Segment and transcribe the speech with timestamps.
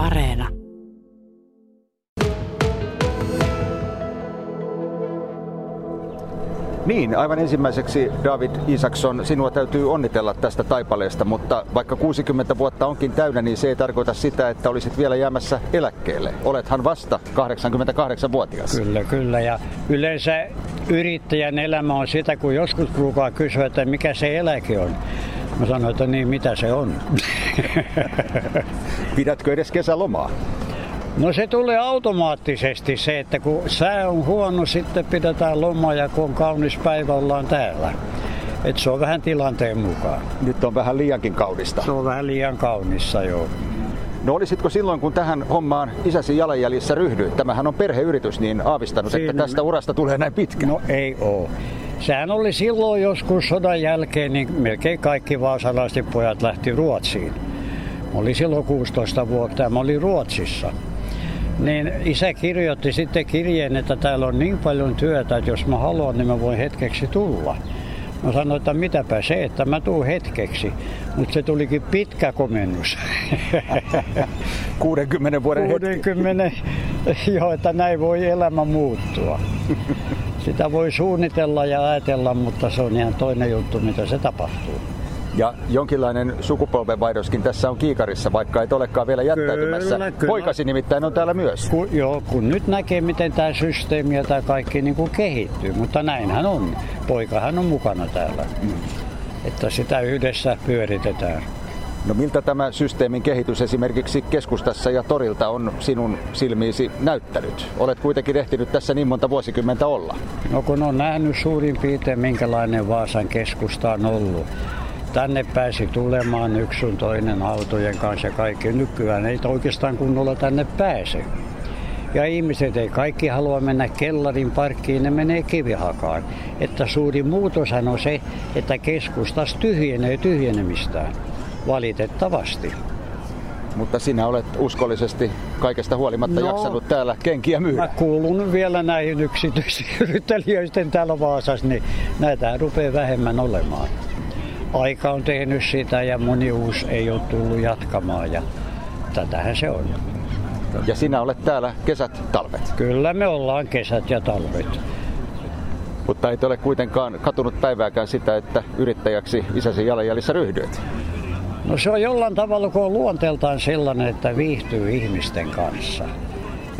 [0.00, 0.48] Areena.
[6.86, 13.12] Niin, aivan ensimmäiseksi David Isakson, sinua täytyy onnitella tästä taipaleesta, mutta vaikka 60 vuotta onkin
[13.12, 16.34] täynnä, niin se ei tarkoita sitä, että olisit vielä jäämässä eläkkeelle.
[16.44, 18.76] Olethan vasta 88-vuotias.
[18.76, 19.40] Kyllä, kyllä.
[19.40, 19.58] Ja
[19.88, 20.46] yleensä
[20.88, 24.96] yrittäjän elämä on sitä, kun joskus kukaan kysyä, että mikä se eläke on.
[25.60, 26.94] Mä sanoin, että niin, mitä se on.
[29.16, 30.30] Pidätkö edes kesälomaa?
[31.18, 36.24] No se tulee automaattisesti se, että kun sää on huono, sitten pidetään lomaa ja kun
[36.24, 37.92] on kaunis päivä, ollaan täällä.
[38.64, 40.20] Et se on vähän tilanteen mukaan.
[40.42, 41.82] Nyt on vähän liiankin kaunista.
[41.82, 43.46] Se on vähän liian kaunissa, joo.
[44.24, 49.30] No olisitko silloin, kun tähän hommaan isäsi jalanjäljissä ryhdyit, tämähän on perheyritys, niin aavistanut, Siinä
[49.30, 50.66] että tästä urasta tulee näin pitkä?
[50.66, 51.50] No ei oo.
[52.00, 57.49] Sehän oli silloin joskus sodan jälkeen, niin melkein kaikki vaasalaiset pojat lähti Ruotsiin.
[58.12, 60.72] Mä olin silloin 16 vuotta ja mä olin Ruotsissa.
[61.58, 66.18] Niin isä kirjoitti sitten kirjeen, että täällä on niin paljon työtä, että jos mä haluan,
[66.18, 67.56] niin mä voin hetkeksi tulla.
[68.22, 70.72] Mä sanoin, että mitäpä se, että mä tuun hetkeksi.
[71.16, 72.98] Mutta se tulikin pitkä komennus.
[74.78, 77.34] 60 vuoden 60, hetki.
[77.38, 79.40] joo, että näin voi elämä muuttua.
[80.44, 84.80] Sitä voi suunnitella ja ajatella, mutta se on ihan toinen juttu, mitä se tapahtuu.
[85.36, 89.94] Ja jonkinlainen sukupolvenvaihdoskin tässä on kiikarissa, vaikka et olekaan vielä jättäytymässä.
[89.94, 90.30] Kyllä, kyllä.
[90.30, 91.68] Poikasi nimittäin on täällä myös.
[91.70, 95.72] Ku, joo, kun nyt näkee, miten tämä systeemi ja tämä kaikki niin kuin kehittyy.
[95.72, 96.76] Mutta näinhän on.
[97.06, 98.44] Poikahan on mukana täällä.
[98.62, 98.72] Mm.
[99.44, 101.42] Että sitä yhdessä pyöritetään.
[102.06, 107.66] No miltä tämä systeemin kehitys esimerkiksi keskustassa ja torilta on sinun silmiisi näyttänyt?
[107.78, 110.16] Olet kuitenkin ehtinyt tässä niin monta vuosikymmentä olla.
[110.50, 114.46] No kun on nähnyt suurin piirtein minkälainen Vaasan keskusta on ollut
[115.12, 118.72] tänne pääsi tulemaan yksi sun toinen autojen kanssa ja kaikki.
[118.72, 121.24] Nykyään ei oikeastaan kunnolla tänne pääse.
[122.14, 126.24] Ja ihmiset ei kaikki halua mennä kellarin parkkiin, ne menee kivihakaan.
[126.60, 128.20] Että suuri muutoshan on se,
[128.54, 131.12] että keskustas tyhjenee tyhjenemistään.
[131.66, 132.72] Valitettavasti.
[133.76, 137.76] Mutta sinä olet uskollisesti kaikesta huolimatta no, jaksanut täällä kenkiä myydä.
[137.76, 141.82] Mä kuulun vielä näihin yksityisyrittelijöiden täällä Vaasassa, niin
[142.20, 143.88] näitä rupeaa vähemmän olemaan
[144.74, 148.42] aika on tehnyt sitä ja moni uusi ei ole tullut jatkamaan ja
[149.14, 149.84] tätähän se on.
[150.86, 152.72] Ja sinä olet täällä kesät, talvet?
[152.76, 154.80] Kyllä me ollaan kesät ja talvet.
[156.06, 160.80] Mutta et ole kuitenkaan katunut päivääkään sitä, että yrittäjäksi isäsi jalanjäljissä ryhdyit.
[161.64, 166.04] No se on jollain tavalla, kun on luonteeltaan sellainen, että viihtyy ihmisten kanssa.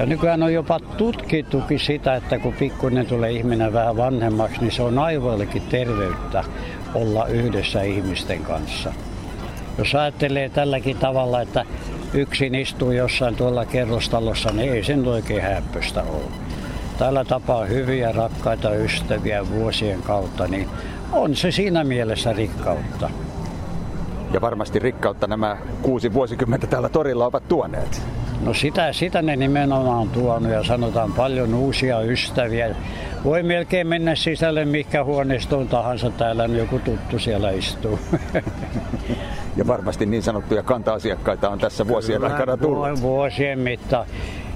[0.00, 4.82] Ja nykyään on jopa tutkittukin sitä, että kun pikkuinen tulee ihminen vähän vanhemmaksi, niin se
[4.82, 6.44] on aivoillekin terveyttä
[6.94, 8.92] olla yhdessä ihmisten kanssa.
[9.78, 11.64] Jos ajattelee tälläkin tavalla, että
[12.14, 16.32] yksin istuu jossain tuolla kerrostalossa, niin ei sen oikein häppöstä ole.
[16.98, 20.68] Tällä tapaa hyviä, rakkaita ystäviä vuosien kautta, niin
[21.12, 23.10] on se siinä mielessä rikkautta.
[24.32, 28.19] Ja varmasti rikkautta nämä kuusi vuosikymmentä täällä torilla ovat tuoneet.
[28.44, 32.74] No sitä, sitä ne nimenomaan on tuonut ja sanotaan paljon uusia ystäviä.
[33.24, 37.98] Voi melkein mennä sisälle mikä huoneistoon tahansa, täällä on joku tuttu siellä istuu.
[39.56, 43.02] Ja varmasti niin sanottuja kanta-asiakkaita on tässä vuosien Kyllä, aikana tullut.
[43.02, 44.06] Vuosien mittaan.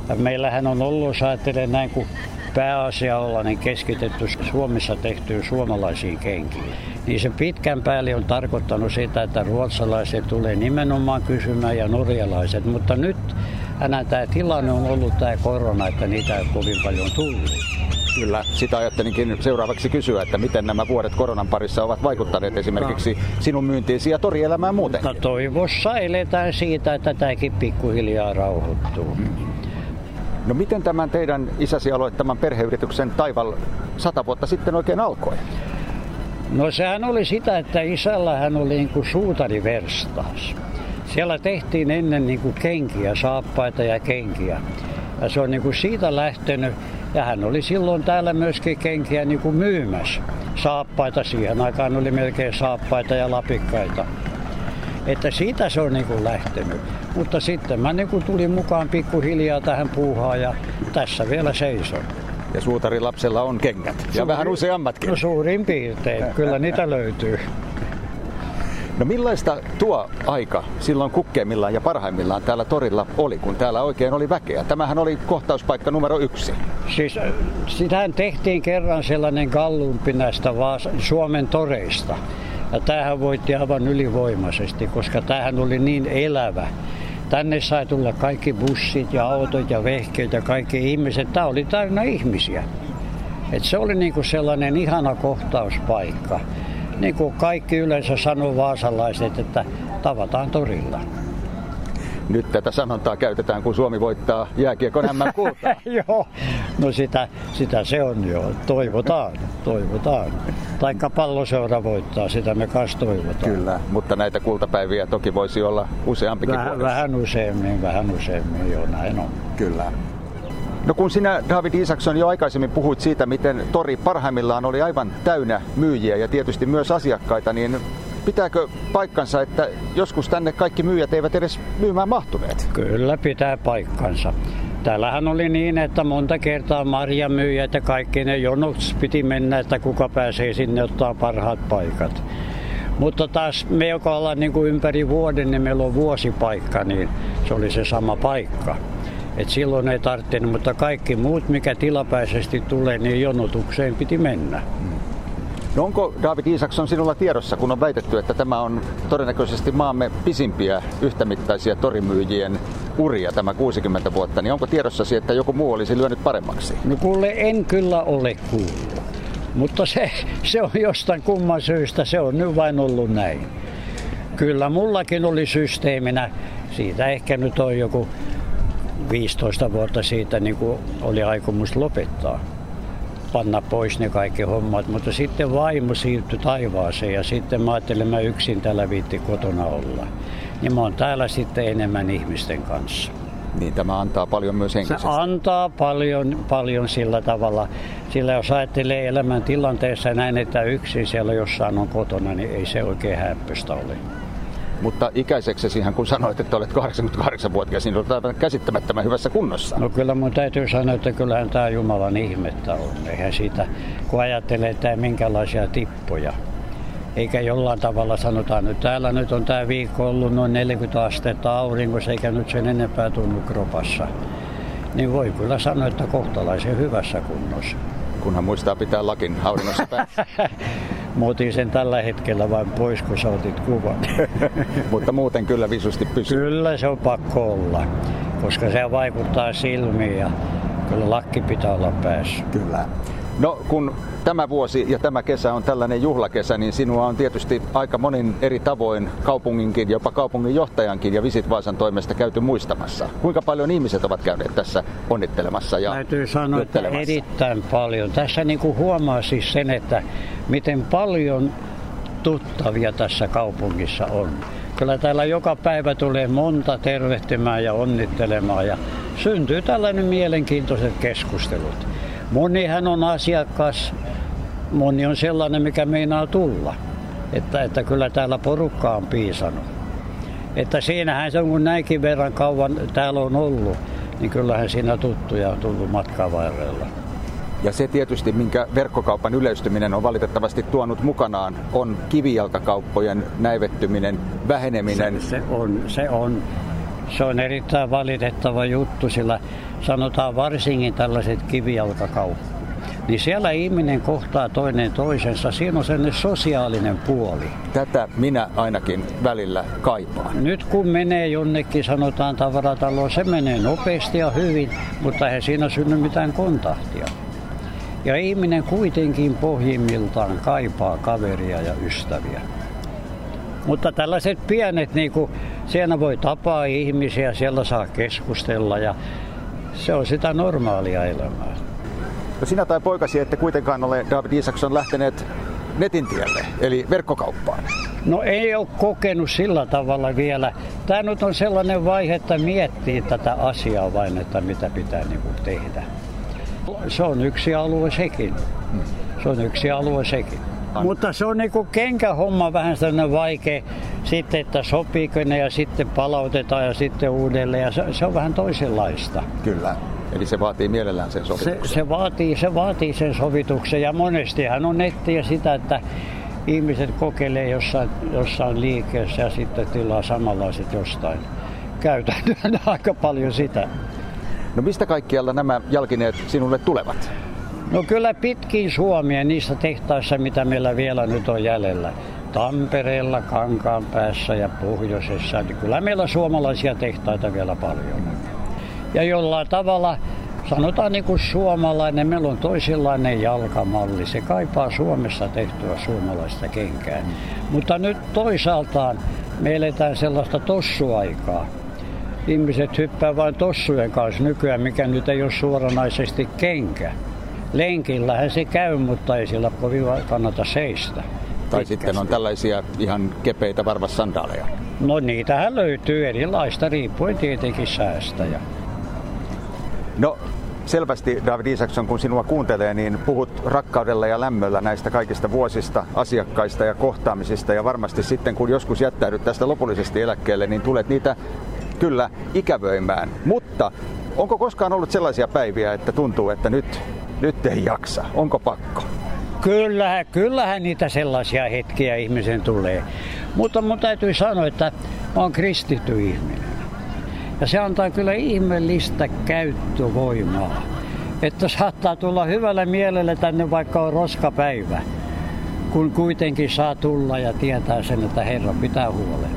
[0.08, 2.06] Ja meillähän on ollut, jos ajattelee näin, kun
[2.54, 6.64] pääasia olla niin keskitetty Suomessa tehtyyn suomalaisiin kenkiin.
[7.06, 12.64] Niin se pitkän päälle on tarkoittanut sitä, että ruotsalaiset tulee nimenomaan kysymään ja norjalaiset.
[12.64, 13.16] Mutta nyt
[13.80, 17.50] aina tämä tilanne on ollut tämä korona, että niitä ei kovin paljon tullut.
[18.14, 23.64] Kyllä, sitä ajattelinkin seuraavaksi kysyä, että miten nämä vuodet koronan parissa ovat vaikuttaneet esimerkiksi sinun
[23.64, 25.00] myyntiisi ja torielämään muuten.
[25.04, 29.16] Mutta toivossa eletään siitä, että tämäkin pikkuhiljaa rauhoittuu.
[30.46, 33.52] No miten tämän teidän isäsi aloittaman perheyrityksen Taival
[33.96, 35.34] sata vuotta sitten oikein alkoi?
[36.50, 40.54] No sehän oli sitä, että isällä hän oli niin kuin suutariverstaas.
[41.06, 44.60] Siellä tehtiin ennen niin kuin kenkiä, saappaita ja kenkiä.
[45.20, 46.74] Ja se on niin kuin siitä lähtenyt.
[47.14, 50.20] Ja hän oli silloin täällä myöskin kenkiä niin kuin myymässä.
[50.56, 54.04] Saappaita siihen aikaan oli melkein saappaita ja lapikkaita.
[55.06, 56.80] Että siitä se on niin kuin lähtenyt.
[57.16, 60.54] Mutta sitten mä niin kuin tulin mukaan pikkuhiljaa tähän puuhaan ja
[60.92, 62.04] tässä vielä seison.
[62.54, 63.96] Ja suutarin lapsella on kengät.
[64.06, 65.10] Ja Suuri, vähän useammatkin.
[65.10, 66.24] No suurin piirtein.
[66.34, 67.38] Kyllä niitä löytyy.
[68.98, 74.28] No millaista tuo aika silloin kukkeimmillaan ja parhaimmillaan täällä torilla oli, kun täällä oikein oli
[74.28, 74.64] väkeä?
[74.64, 76.52] Tämähän oli kohtauspaikka numero yksi.
[76.96, 77.32] Siis äh,
[77.66, 82.16] sitähän tehtiin kerran sellainen gallumpi näistä Vaas- Suomen toreista.
[82.72, 86.66] Ja tämähän voitti aivan ylivoimaisesti, koska tämähän oli niin elävä
[87.28, 91.32] tänne sai tulla kaikki bussit ja autot ja vehkeet ja kaikki ihmiset.
[91.32, 92.64] Tämä oli täynnä ihmisiä.
[93.52, 96.40] Et se oli niinku sellainen ihana kohtauspaikka.
[96.98, 99.64] Niin kuin kaikki yleensä sanoo vaasalaiset, että
[100.02, 101.00] tavataan torilla.
[102.28, 105.32] Nyt tätä sanontaa käytetään, kun Suomi voittaa jääkiekon mm
[106.08, 106.26] Joo,
[106.78, 108.52] no sitä, sitä se on jo.
[108.66, 109.32] Toivotaan,
[109.64, 110.32] toivotaan.
[110.78, 113.52] Taikka palloseura voittaa, sitä me kanssa toivotaan.
[113.52, 119.18] Kyllä, mutta näitä kultapäiviä toki voisi olla useampikin Vähän, vähän useammin, vähän useammin, joo näin
[119.18, 119.28] on.
[119.56, 119.92] Kyllä.
[120.86, 125.60] No kun sinä, David Isakson, jo aikaisemmin puhuit siitä, miten tori parhaimmillaan oli aivan täynnä
[125.76, 127.76] myyjiä ja tietysti myös asiakkaita, niin
[128.24, 132.68] pitääkö paikkansa, että joskus tänne kaikki myyjät eivät edes myymään mahtuneet?
[132.72, 134.34] Kyllä pitää paikkansa.
[134.82, 140.08] Täällähän oli niin, että monta kertaa marjamyyjät ja kaikki ne jonot piti mennä, että kuka
[140.08, 142.22] pääsee sinne ottaa parhaat paikat.
[142.98, 147.08] Mutta taas me, joka ollaan niin kuin ympäri vuoden, niin meillä on vuosipaikka, niin
[147.48, 148.76] se oli se sama paikka.
[149.36, 154.62] Et silloin ei tarvitse, mutta kaikki muut, mikä tilapäisesti tulee, niin jonotukseen piti mennä.
[155.76, 160.82] No onko David Isakson sinulla tiedossa, kun on väitetty, että tämä on todennäköisesti maamme pisimpiä
[161.02, 162.58] yhtämittaisia torimyyjien
[162.98, 166.74] uria tämä 60 vuotta, niin onko tiedossasi, että joku muu olisi lyönyt paremmaksi?
[166.84, 169.02] No kuule, en kyllä ole kuullut.
[169.54, 170.10] Mutta se,
[170.42, 173.46] se on jostain kumman syystä, se on nyt vain ollut näin.
[174.36, 176.30] Kyllä mullakin oli systeeminä,
[176.70, 178.08] siitä ehkä nyt on joku
[179.10, 182.40] 15 vuotta siitä niin kuin oli aikomus lopettaa
[183.34, 188.20] panna pois ne kaikki hommat, mutta sitten vaimo siirtyi taivaaseen ja sitten mä ajattelin, mä
[188.20, 190.06] yksin täällä viitti kotona olla.
[190.62, 193.12] Niin mä oon täällä sitten enemmän ihmisten kanssa.
[193.58, 195.02] Niin tämä antaa paljon myös henkisesti.
[195.02, 197.68] Se antaa paljon, paljon sillä tavalla.
[198.10, 202.84] Sillä jos ajattelee elämän tilanteessa näin, että yksin siellä jossain on kotona, niin ei se
[202.84, 203.96] oikein häppöstä ole.
[204.84, 209.78] Mutta ikäiseksi ihan kun sanoit, että olet 88-vuotias, niin olet aivan käsittämättömän hyvässä kunnossa.
[209.78, 212.90] No kyllä mun täytyy sanoa, että kyllähän tämä Jumalan ihmettä on.
[213.06, 213.66] Eihän siitä,
[214.08, 216.32] kun ajattelee, että minkälaisia tippoja.
[217.16, 222.10] Eikä jollain tavalla sanotaan, että täällä nyt on tämä viikko ollut noin 40 astetta aurinkossa,
[222.10, 224.06] eikä nyt sen enempää tunnu kropassa.
[224.94, 227.76] Niin voi kyllä sanoa, että kohtalaisen hyvässä kunnossa.
[228.20, 230.26] Kunhan muistaa pitää lakin auringossa päässä.
[231.16, 233.96] Mä otin sen tällä hetkellä vain pois, kun sä otit kuvan.
[234.90, 236.38] Mutta muuten kyllä visusti pysyy.
[236.38, 237.86] Kyllä se on pakko olla,
[238.42, 240.30] koska se vaikuttaa silmiin ja
[240.88, 242.44] kyllä lakki pitää olla päässä.
[242.52, 242.84] Kyllä.
[243.38, 243.94] No kun
[244.24, 248.60] tämä vuosi ja tämä kesä on tällainen juhlakesä, niin sinua on tietysti aika monin eri
[248.60, 253.08] tavoin kaupunginkin, jopa kaupungin johtajankin ja Visit Vaasan toimesta käyty muistamassa.
[253.22, 258.10] Kuinka paljon ihmiset ovat käyneet tässä onnittelemassa ja Täytyy sanoa, että erittäin paljon.
[258.10, 260.02] Tässä niin kuin huomaa siis sen, että
[260.48, 261.52] miten paljon
[262.22, 264.28] tuttavia tässä kaupungissa on.
[264.76, 268.78] Kyllä täällä joka päivä tulee monta tervehtimään ja onnittelemaan ja
[269.16, 271.93] syntyy tällainen mielenkiintoiset keskustelut.
[272.34, 273.92] Monihan on asiakas,
[274.72, 276.74] moni on sellainen, mikä meinaa tulla.
[277.32, 279.64] Että, että kyllä täällä porukka on piisannut.
[280.56, 283.76] Että siinähän se on, kun näinkin verran kauan täällä on ollut,
[284.20, 286.86] niin kyllähän siinä tuttuja on tullut matkan varrella.
[287.62, 295.20] Ja se tietysti, minkä verkkokaupan yleistyminen on valitettavasti tuonut mukanaan, on kivijalkakauppojen näivettyminen, väheneminen.
[295.20, 296.42] Se, se on, se on.
[297.08, 299.40] Se on erittäin valitettava juttu, sillä
[299.82, 302.54] sanotaan varsinkin tällaiset kivijalkakauppat.
[303.08, 305.52] Niin siellä ihminen kohtaa toinen toisensa.
[305.52, 307.44] Siinä on sellainen sosiaalinen puoli.
[307.72, 310.44] Tätä minä ainakin välillä kaipaan.
[310.44, 314.70] Nyt kun menee jonnekin, sanotaan tavarataloon, se menee nopeasti ja hyvin,
[315.00, 317.06] mutta ei siinä synny mitään kontaktia.
[318.04, 322.40] Ja ihminen kuitenkin pohjimmiltaan kaipaa kaveria ja ystäviä.
[323.66, 325.30] Mutta tällaiset pienet, niin kuin,
[325.66, 328.94] siellä voi tapaa ihmisiä, siellä saa keskustella ja
[329.74, 331.54] se on sitä normaalia elämää.
[332.40, 335.26] No sinä tai poikasi ette kuitenkaan ole David Isakson lähteneet
[335.78, 337.64] netin tielle, eli verkkokauppaan.
[338.06, 340.52] No ei ole kokenut sillä tavalla vielä.
[340.86, 345.34] Tämä nyt on sellainen vaihe, että miettii tätä asiaa vain, että mitä pitää niin kuin
[345.44, 345.82] tehdä.
[346.88, 348.34] Se on yksi alue sekin.
[349.22, 350.38] Se on yksi alue sekin.
[350.82, 353.62] Mutta se on niinku kenkähomma vähän sellainen vaikea
[354.04, 358.34] sitten, että sopiiko ne ja sitten palautetaan ja sitten uudelleen ja se, se on vähän
[358.34, 359.22] toisenlaista.
[359.42, 359.76] Kyllä.
[360.12, 361.68] Eli se vaatii mielellään sen sovituksen.
[361.68, 365.80] Se, se, vaatii, se vaatii sen sovituksen ja monestihan on nettiä sitä, että
[366.46, 371.18] ihmiset kokeilee jossain, jossain liikkeessä ja sitten tilaa samanlaiset jostain.
[371.80, 372.22] Käytän
[372.66, 373.68] aika paljon sitä.
[374.56, 377.10] No mistä kaikkialla nämä jalkineet sinulle tulevat?
[377.70, 381.92] No kyllä pitkin Suomia niissä tehtaissa, mitä meillä vielä nyt on jäljellä.
[382.34, 385.42] Tampereella, Kankaan päässä ja pohjoisessa.
[385.42, 388.16] Niin kyllä meillä suomalaisia tehtaita vielä paljon on.
[388.94, 389.98] Ja jollain tavalla
[390.48, 394.06] sanotaan niin kuin suomalainen, meillä on toisenlainen jalkamalli.
[394.06, 397.02] Se kaipaa Suomessa tehtyä suomalaista kenkää.
[397.50, 398.98] Mutta nyt toisaaltaan
[399.40, 401.46] me eletään sellaista tossuaikaa.
[402.26, 406.92] Ihmiset hyppää vain tossujen kanssa nykyään, mikä nyt ei ole suoranaisesti kenkä.
[407.52, 411.02] Lenkillähän se käy, mutta ei sillä kovin kannata seistä.
[411.54, 414.46] Tai sitten on tällaisia ihan kepeitä varvassandaaleja.
[414.80, 418.24] No niitähän löytyy erilaista, riippuen tietenkin säästä.
[419.98, 420.18] No
[420.66, 426.64] selvästi, David Isakson, kun sinua kuuntelee, niin puhut rakkaudella ja lämmöllä näistä kaikista vuosista, asiakkaista
[426.64, 427.54] ja kohtaamisista.
[427.54, 431.16] Ja varmasti sitten, kun joskus jättäydyt tästä lopullisesti eläkkeelle, niin tulet niitä
[431.78, 433.10] kyllä ikävöimään.
[433.24, 433.72] Mutta
[434.16, 436.80] onko koskaan ollut sellaisia päiviä, että tuntuu, että nyt,
[437.20, 438.04] nyt ei jaksa?
[438.14, 438.82] Onko pakko?
[439.44, 442.82] Kyllähän, kyllähän niitä sellaisia hetkiä ihmisen tulee.
[443.34, 444.72] Mutta mun täytyy sanoa, että
[445.16, 446.44] mä oon kristitty ihminen.
[447.40, 450.62] Ja se antaa kyllä ihmeellistä käyttövoimaa.
[451.22, 454.82] Että saattaa tulla hyvällä mielellä tänne vaikka on roskapäivä,
[455.70, 459.30] kun kuitenkin saa tulla ja tietää sen, että Herra pitää huolen.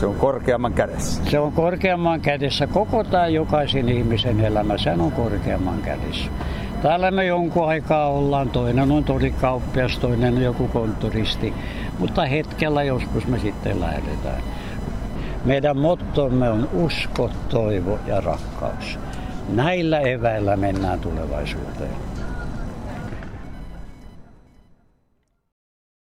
[0.00, 1.22] Se on korkeamman kädessä.
[1.30, 2.66] Se on korkeamman kädessä.
[2.66, 6.30] Koko tämä jokaisen ihmisen elämä, sen on korkeamman kädessä.
[6.82, 11.54] Täällä me jonkun aikaa ollaan, toinen on torikauppias, toinen on joku konttoristi,
[11.98, 14.42] mutta hetkellä joskus me sitten lähdetään.
[15.44, 18.98] Meidän mottomme on usko, toivo ja rakkaus.
[19.48, 22.11] Näillä eväillä mennään tulevaisuuteen.